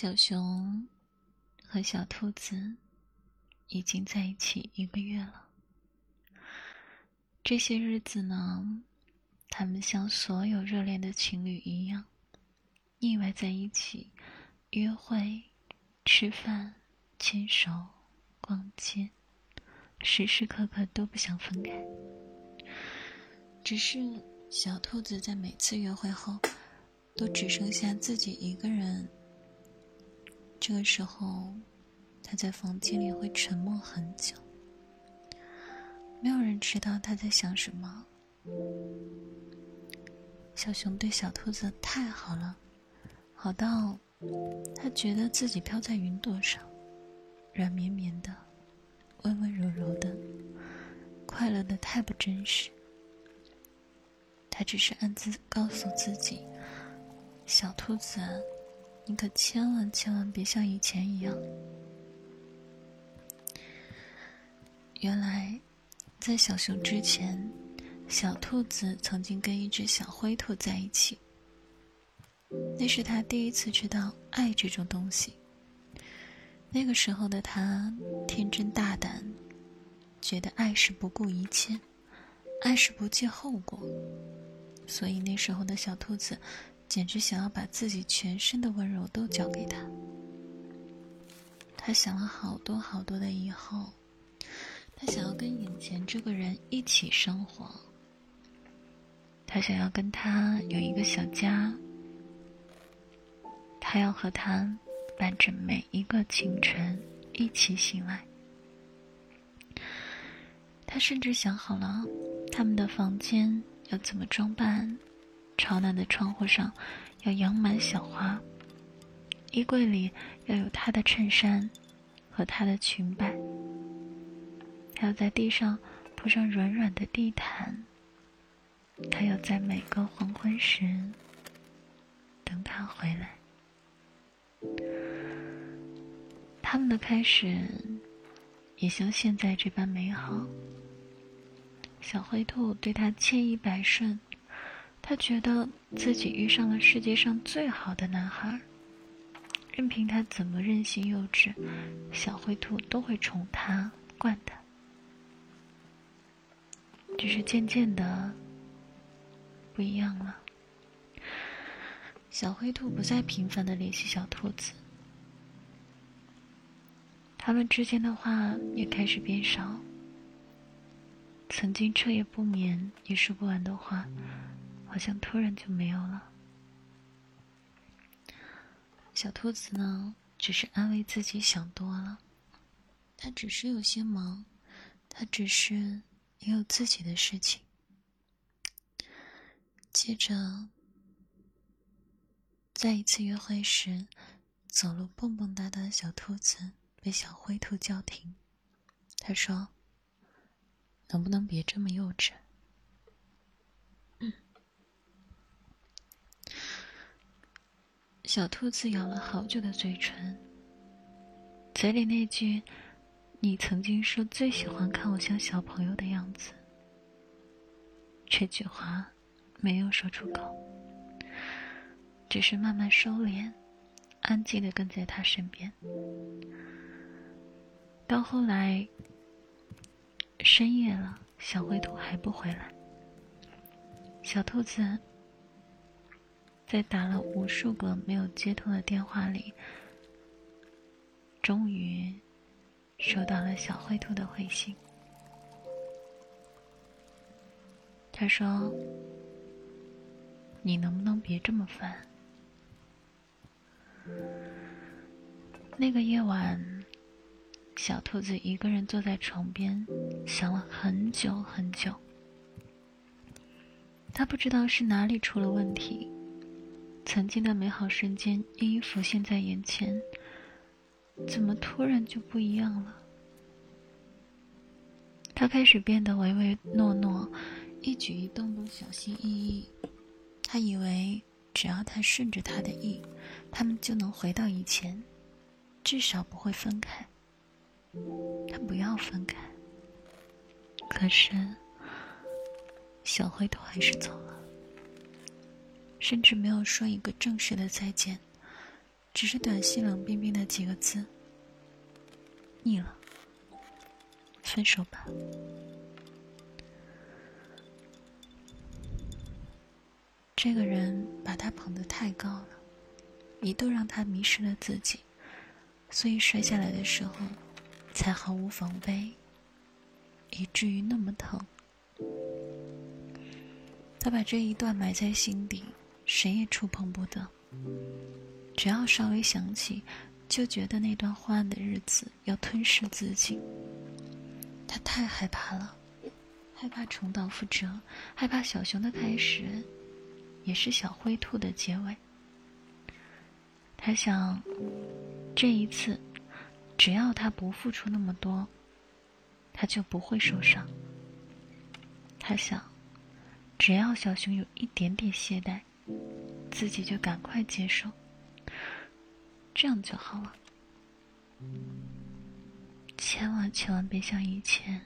[0.00, 0.88] 小熊
[1.62, 2.74] 和小兔子
[3.68, 5.46] 已经在一起一个月了。
[7.44, 8.82] 这些日子呢，
[9.50, 12.02] 他们像所有热恋的情侣一样，
[13.00, 14.10] 腻歪在一起，
[14.70, 15.42] 约会、
[16.06, 16.76] 吃饭、
[17.18, 17.70] 牵手、
[18.40, 19.10] 逛街，
[20.00, 21.72] 时时刻刻都不想分开。
[23.62, 23.98] 只是
[24.50, 26.40] 小兔子在每次约会后，
[27.18, 29.06] 都只剩下自己一个人。
[30.60, 31.54] 这个时候，
[32.22, 34.36] 他在房间里会沉默很久，
[36.22, 38.06] 没有人知道他在想什么。
[40.54, 42.54] 小熊对小兔子太好了，
[43.32, 43.98] 好到
[44.76, 46.62] 他觉得自己飘在云朵上，
[47.54, 48.30] 软绵绵的，
[49.22, 50.14] 温温柔柔的，
[51.26, 52.70] 快乐的太不真实。
[54.50, 56.46] 他只是暗自告诉自己
[57.46, 58.20] ：“小兔子。”
[59.10, 61.36] 你可千万千万别像以前一样。
[65.00, 65.60] 原来，
[66.20, 67.50] 在小熊之前，
[68.06, 71.18] 小兔子曾经跟一只小灰兔在一起。
[72.78, 75.34] 那是他第一次知道爱这种东西。
[76.70, 77.92] 那个时候的他
[78.28, 79.28] 天真大胆，
[80.20, 81.76] 觉得爱是不顾一切，
[82.62, 83.82] 爱是不计后果，
[84.86, 86.38] 所以那时候的小兔子。
[86.90, 89.78] 简直想要把自己全身的温柔都交给他。
[91.76, 93.92] 他想了好多好多的以后，
[94.96, 97.70] 他想要跟眼前这个人一起生活。
[99.46, 101.72] 他想要跟他有一个小家。
[103.80, 104.76] 他要和他
[105.16, 107.00] 伴着每一个清晨
[107.34, 108.24] 一起醒来。
[110.86, 112.04] 他甚至想好了
[112.50, 114.98] 他们的房间要怎么装扮。
[115.60, 116.72] 朝南的窗户上
[117.24, 118.40] 要养满小花，
[119.52, 120.10] 衣柜里
[120.46, 121.68] 要有她的衬衫
[122.30, 123.30] 和她的裙摆，
[124.96, 125.78] 还要在地上
[126.16, 127.84] 铺上软软的地毯。
[129.10, 130.82] 他要在每个黄昏时
[132.42, 133.30] 等他回来。
[136.62, 137.58] 他们的开始
[138.78, 140.42] 也像现在这般美好。
[142.00, 144.18] 小灰兔对他千依百顺。
[145.02, 148.60] 他觉得自己遇上了世界上最好的男孩。
[149.72, 151.54] 任凭他怎么任性幼稚，
[152.12, 154.54] 小灰兔都会宠他、惯他。
[157.16, 158.32] 只是渐渐的
[159.72, 160.36] 不一样了。
[162.30, 164.72] 小灰兔不再频繁的联系小兔子，
[167.38, 169.80] 他们之间的话也开始变少。
[171.48, 174.06] 曾经彻夜不眠也说不完的话。
[174.90, 176.32] 好像突然就没有了。
[179.14, 182.18] 小兔子呢，只是安慰自己想多了。
[183.16, 184.44] 他只是有些忙，
[185.08, 186.02] 他只是
[186.40, 187.60] 也有自己的事情。
[189.92, 190.68] 接着，
[192.74, 194.08] 在一次约会时，
[194.66, 198.34] 走路蹦蹦哒哒的小兔子被小灰兔叫停。
[199.18, 199.68] 他说
[201.10, 202.32] ：“能不能别这么幼稚？”
[208.32, 210.38] 小兔子咬了好久的嘴唇，
[211.74, 212.62] 嘴里那句
[213.42, 216.52] “你曾经说最喜欢看我像小朋友的样子”，
[218.30, 219.04] 这句话
[219.58, 220.56] 没有说出口，
[222.28, 223.52] 只是慢慢收敛，
[224.20, 225.68] 安静的跟在他身边。
[228.06, 228.88] 到后来，
[230.38, 232.72] 深夜了，小灰兔还不回来，
[234.22, 234.96] 小兔子。
[236.70, 239.52] 在打了无数个没有接通的电话里，
[241.42, 242.14] 终于
[242.98, 244.72] 收到了小灰兔的回信。
[248.12, 248.72] 他说
[250.62, 252.06] ：“你能不能别这么烦？”
[255.76, 256.84] 那个夜晚，
[257.74, 259.84] 小兔子一个人坐在床边，
[260.24, 261.92] 想了很久很久。
[264.14, 266.08] 他不知道是哪里出了问题。
[267.12, 270.00] 曾经的美好瞬间一一浮现在眼前，
[271.26, 272.94] 怎么突然就不一样了？
[275.34, 277.28] 他开始变得唯唯诺诺，
[277.80, 279.68] 一举一动都小心翼翼。
[280.44, 281.20] 他以为
[281.52, 283.02] 只要他顺着他的意，
[283.50, 285.02] 他们就能回到以前，
[285.82, 287.04] 至少不会分开。
[288.48, 289.36] 他不要分开，
[290.88, 291.32] 可是
[293.02, 294.29] 小灰头还是走了。
[296.00, 298.18] 甚至没有说一个正式的再见，
[299.14, 301.04] 只是短信冷冰冰的几个字
[302.64, 302.96] ：“腻了，
[304.42, 305.06] 分手吧。”
[310.34, 312.48] 这个人把他捧得太高了，
[313.42, 315.00] 一度让他迷失了自己，
[315.90, 317.14] 所以摔下来的时候，
[317.92, 319.12] 才毫无防备，
[320.30, 321.38] 以至于那么疼。
[324.00, 325.62] 他把这一段埋在心底，
[326.12, 327.24] 谁也触碰不得。
[328.56, 329.80] 只要稍微想起，
[330.28, 333.38] 就觉得那段昏暗的日子要吞噬自己。
[334.66, 335.72] 他太害怕了，
[336.52, 337.70] 害怕重蹈覆辙，
[338.12, 339.62] 害怕小熊的开始，
[340.42, 341.96] 也是小灰兔的结尾。
[343.76, 344.42] 他想，
[345.36, 345.98] 这一次，
[346.76, 348.44] 只要他不付出那么多，
[349.52, 350.66] 他就不会受伤。
[352.18, 352.60] 他想。
[353.60, 355.60] 只要小熊有一点点懈怠，
[356.50, 357.90] 自己就赶快接受，
[359.54, 360.32] 这样就好了。
[362.98, 364.84] 千万千万别像以前，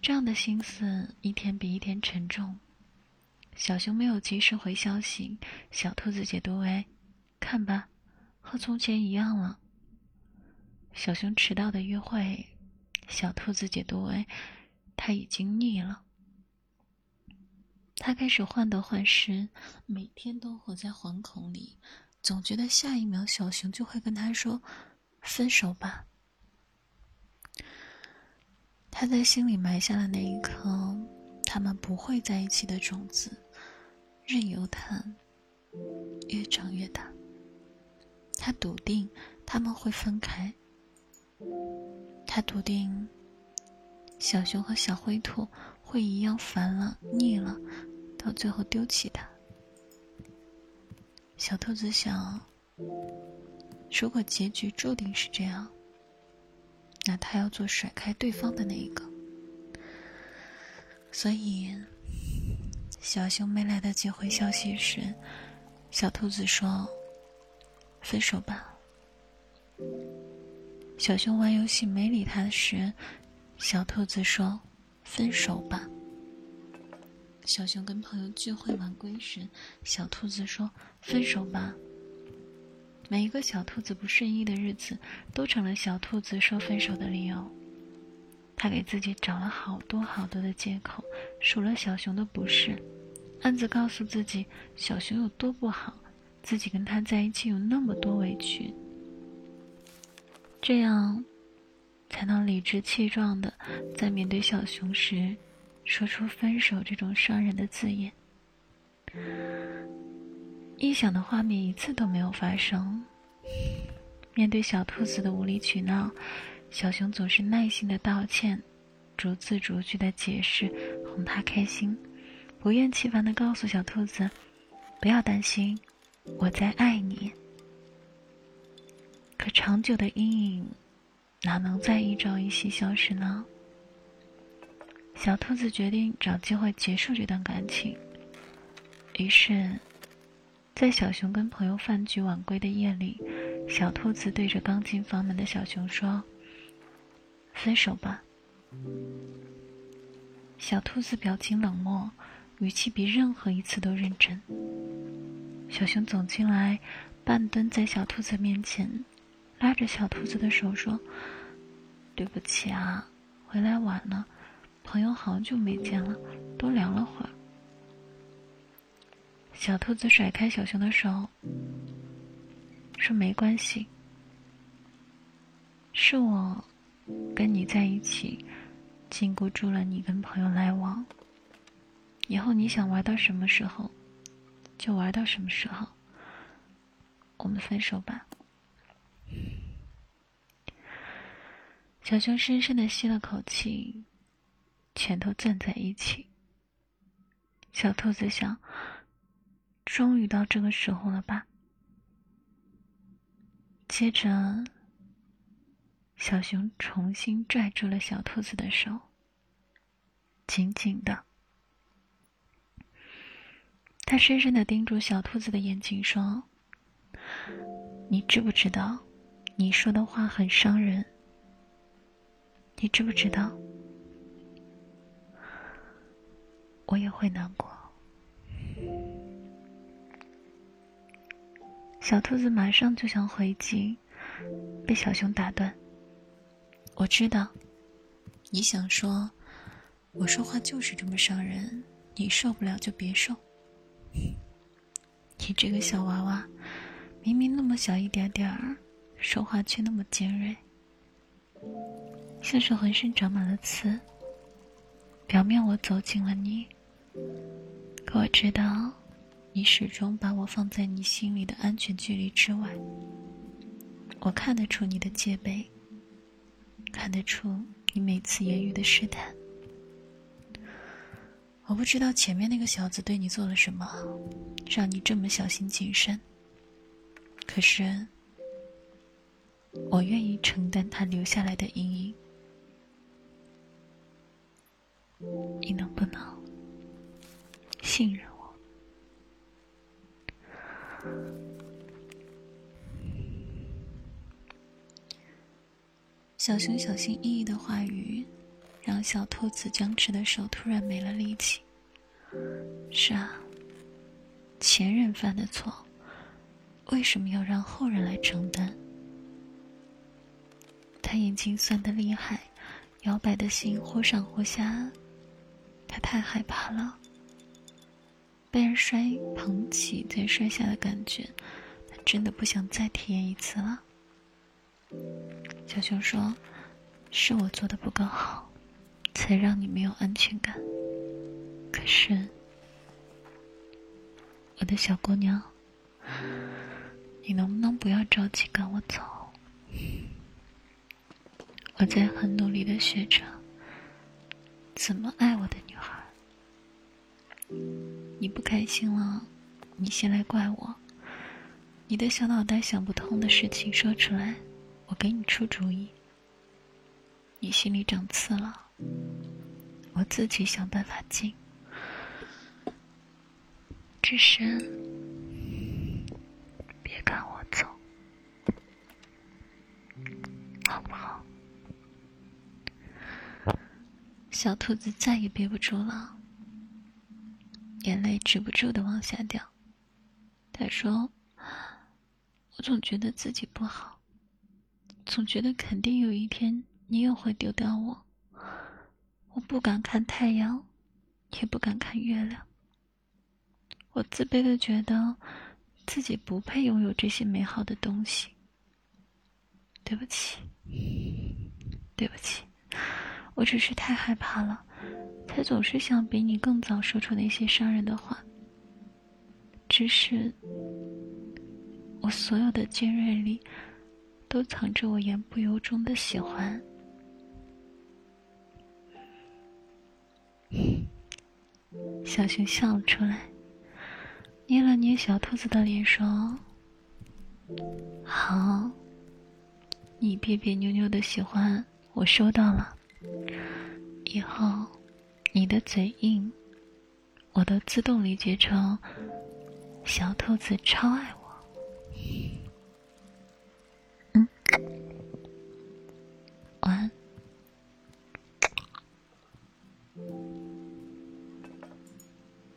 [0.00, 2.58] 这样的心思一天比一天沉重。
[3.54, 5.36] 小熊没有及时回消息，
[5.70, 6.86] 小兔子解读为
[7.40, 7.88] ：“看吧，
[8.40, 9.58] 和从前一样了。”
[10.94, 12.46] 小熊迟到的约会，
[13.08, 14.26] 小兔子解读为
[14.96, 16.02] ：“他已经腻了。”
[18.08, 19.46] 他开始患得患失，
[19.84, 21.76] 每天都活在惶恐里，
[22.22, 24.62] 总觉得下一秒小熊就会跟他说
[25.20, 26.06] ：“分手吧。”
[28.90, 30.98] 他在心里埋下了那一颗
[31.44, 33.30] 他们不会在一起的种子，
[34.24, 35.04] 任由它
[36.30, 37.12] 越长越大。
[38.38, 39.06] 他笃定
[39.44, 40.50] 他们会分开，
[42.26, 43.06] 他笃定
[44.18, 45.46] 小熊和小灰兔
[45.82, 47.54] 会一样烦了、腻了。
[48.18, 49.26] 到最后丢弃他。
[51.36, 52.40] 小兔子想，
[54.00, 55.66] 如果结局注定是这样，
[57.06, 59.02] 那他要做甩开对方的那一个。
[61.12, 61.74] 所以，
[63.00, 65.00] 小熊没来得及回消息时，
[65.90, 66.86] 小兔子说
[68.02, 68.74] ：“分手吧。”
[70.98, 72.92] 小熊玩游戏没理他时，
[73.56, 74.60] 小兔子说
[75.04, 75.88] ：“分手吧。”
[77.48, 79.40] 小熊跟朋友聚会晚归时，
[79.82, 81.74] 小兔子说：“分手吧。”
[83.08, 84.98] 每一个小兔子不顺意的日子，
[85.32, 87.50] 都成了小兔子说分手的理由。
[88.54, 91.02] 他给自己找了好多好多的借口，
[91.40, 92.76] 数了小熊的不是，
[93.40, 94.44] 暗自告诉自己
[94.76, 95.96] 小熊有多不好，
[96.42, 98.74] 自己跟他在一起有那么多委屈，
[100.60, 101.24] 这样
[102.10, 103.50] 才能理直气壮的
[103.96, 105.34] 在面对小熊时。
[105.88, 108.12] 说出分手这种伤人的字眼，
[110.76, 113.02] 臆想的画面一次都没有发生。
[114.34, 116.10] 面对小兔子的无理取闹，
[116.70, 118.62] 小熊总是耐心的道歉，
[119.16, 120.70] 逐字逐句的解释，
[121.06, 121.96] 哄它开心，
[122.60, 124.28] 不厌其烦的告诉小兔子
[125.00, 125.76] ：“不要担心，
[126.38, 127.32] 我在爱你。”
[129.38, 130.68] 可长久的阴影，
[131.44, 133.42] 哪能在一朝一夕消失呢？
[135.18, 137.96] 小兔子决定找机会结束这段感情。
[139.16, 139.76] 于是，
[140.76, 143.20] 在小熊跟朋友饭局晚归的夜里，
[143.68, 146.22] 小兔子对着刚进房门的小熊说
[147.52, 148.22] ：“分手吧。”
[150.56, 152.08] 小兔子表情冷漠，
[152.60, 154.40] 语气比任何一次都认真。
[155.68, 156.78] 小熊走进来，
[157.24, 159.04] 半蹲在小兔子面前，
[159.58, 161.00] 拉着小兔子的手说
[162.14, 163.08] ：“对不起啊，
[163.48, 164.24] 回来晚了。”
[164.90, 166.18] 朋友好久没见了，
[166.56, 167.28] 多聊了会儿。
[169.52, 171.28] 小兔子甩开小熊的手，
[172.96, 173.86] 说：“没关系，
[175.92, 176.64] 是我
[177.36, 178.42] 跟你在一起，
[179.10, 181.04] 禁锢住了你跟朋友来往。
[182.28, 183.90] 以后你想玩到什么时候，
[184.78, 185.86] 就玩到什么时候。
[187.36, 188.26] 我们分手吧。”
[192.02, 194.02] 小熊深深的吸了口气。
[194.98, 196.26] 拳头攥在一起。
[197.72, 198.58] 小兔子想
[199.86, 201.46] ：“终于到这个时候了吧？”
[203.86, 204.64] 接着，
[206.16, 208.90] 小熊重新拽住了小兔子的手，
[210.48, 211.24] 紧紧的。
[214.04, 216.42] 他深深的盯住小兔子的眼睛，说
[218.10, 219.06] ：“你知不知道，
[219.54, 221.06] 你说的话很伤人？
[222.78, 223.56] 你知不知道？”
[227.18, 227.68] 会难过。
[232.00, 233.98] 小兔子马上就想回击，
[234.86, 235.74] 被小熊打断。
[236.94, 237.48] 我知道，
[238.52, 239.28] 你想说，
[240.12, 241.82] 我说话就是这么伤人，
[242.14, 243.34] 你受不了就别受。
[245.40, 246.46] 你这个小娃娃，
[247.20, 248.76] 明明那么小一点点儿，
[249.16, 250.56] 说话却那么尖锐，
[252.40, 253.98] 像是浑身长满了刺。
[255.26, 256.64] 表面我走近了你，
[258.04, 258.92] 可我知道，
[259.52, 262.74] 你始终把我放在你心里的安全距离之外。
[264.20, 265.68] 我看得出你的戒备。
[266.90, 267.54] 看得出
[267.92, 269.34] 你每次言语的试探。
[271.66, 273.86] 我不知道前面那个小子对你做了什么，
[274.66, 276.18] 让你这么小心谨慎。
[277.46, 278.06] 可是，
[279.90, 282.14] 我愿意承担他留下来的阴影。
[285.60, 286.37] 你能不能
[287.82, 288.54] 信任我？
[296.36, 298.26] 小熊小心翼翼的话语，
[298.82, 301.60] 让小兔子僵持的手突然没了力气。
[302.90, 303.32] 是啊，
[304.60, 305.72] 前人犯的错，
[306.90, 308.72] 为什么要让后人来承担？
[311.02, 312.40] 他眼睛酸的厉害，
[313.02, 314.90] 摇摆的心忽上忽下，
[315.86, 316.98] 他太害怕了。
[318.50, 319.04] 被人摔
[319.36, 321.28] 捧起再摔下的感觉，
[321.88, 323.80] 他真的不想再体验一次了。
[325.66, 326.34] 小熊说
[327.12, 328.50] ：“是我做的不够好，
[329.14, 330.58] 才让你没有安全感。
[331.70, 332.26] 可是，
[334.58, 335.42] 我的小姑娘，
[337.22, 339.02] 你能不能不要着急赶我走？
[341.76, 343.22] 我在很努力的学着
[344.74, 346.02] 怎么爱我的女孩。
[348.18, 349.22] 你不开心了，
[349.76, 350.74] 你先来怪我。
[351.86, 354.34] 你的小脑袋想不通的事情说出来。”
[354.90, 355.86] 我给你出主意，
[357.40, 358.58] 你心里长刺了，
[359.92, 361.34] 我自己想办法进。
[364.00, 364.42] 只是
[366.82, 367.66] 别赶我走，
[370.70, 371.22] 好不好？
[374.30, 376.17] 小兔子再也憋不住了，
[377.88, 379.42] 眼泪止不住的往下掉。
[380.52, 381.10] 他说
[382.56, 383.98] ：“我总觉得自己不好。”
[385.06, 388.04] 总觉得肯定有一天你也会丢掉我。
[389.32, 390.62] 我不敢看太阳，
[391.40, 392.46] 也不敢看月亮。
[393.92, 395.16] 我自卑的觉得
[395.86, 398.28] 自己不配拥有这些美好的东西。
[399.82, 400.38] 对不起，
[401.96, 402.44] 对不起，
[403.34, 404.62] 我只是太害怕了，
[405.38, 408.18] 他总是想比你更早说出那些伤人的话。
[409.68, 410.32] 只是
[412.00, 413.40] 我所有的尖锐里。
[414.30, 416.62] 都藏着我言不由衷的喜欢。
[422.04, 423.20] 小熊笑了出来，
[424.46, 426.04] 捏了捏小兔子的脸，说
[428.04, 428.70] ：“好，
[429.98, 431.64] 你别别扭扭的喜欢，
[431.94, 432.76] 我收到了。
[434.04, 434.66] 以后
[435.32, 436.32] 你的嘴硬，
[437.32, 438.78] 我都自动理解成
[439.84, 441.14] 小兔子超爱。”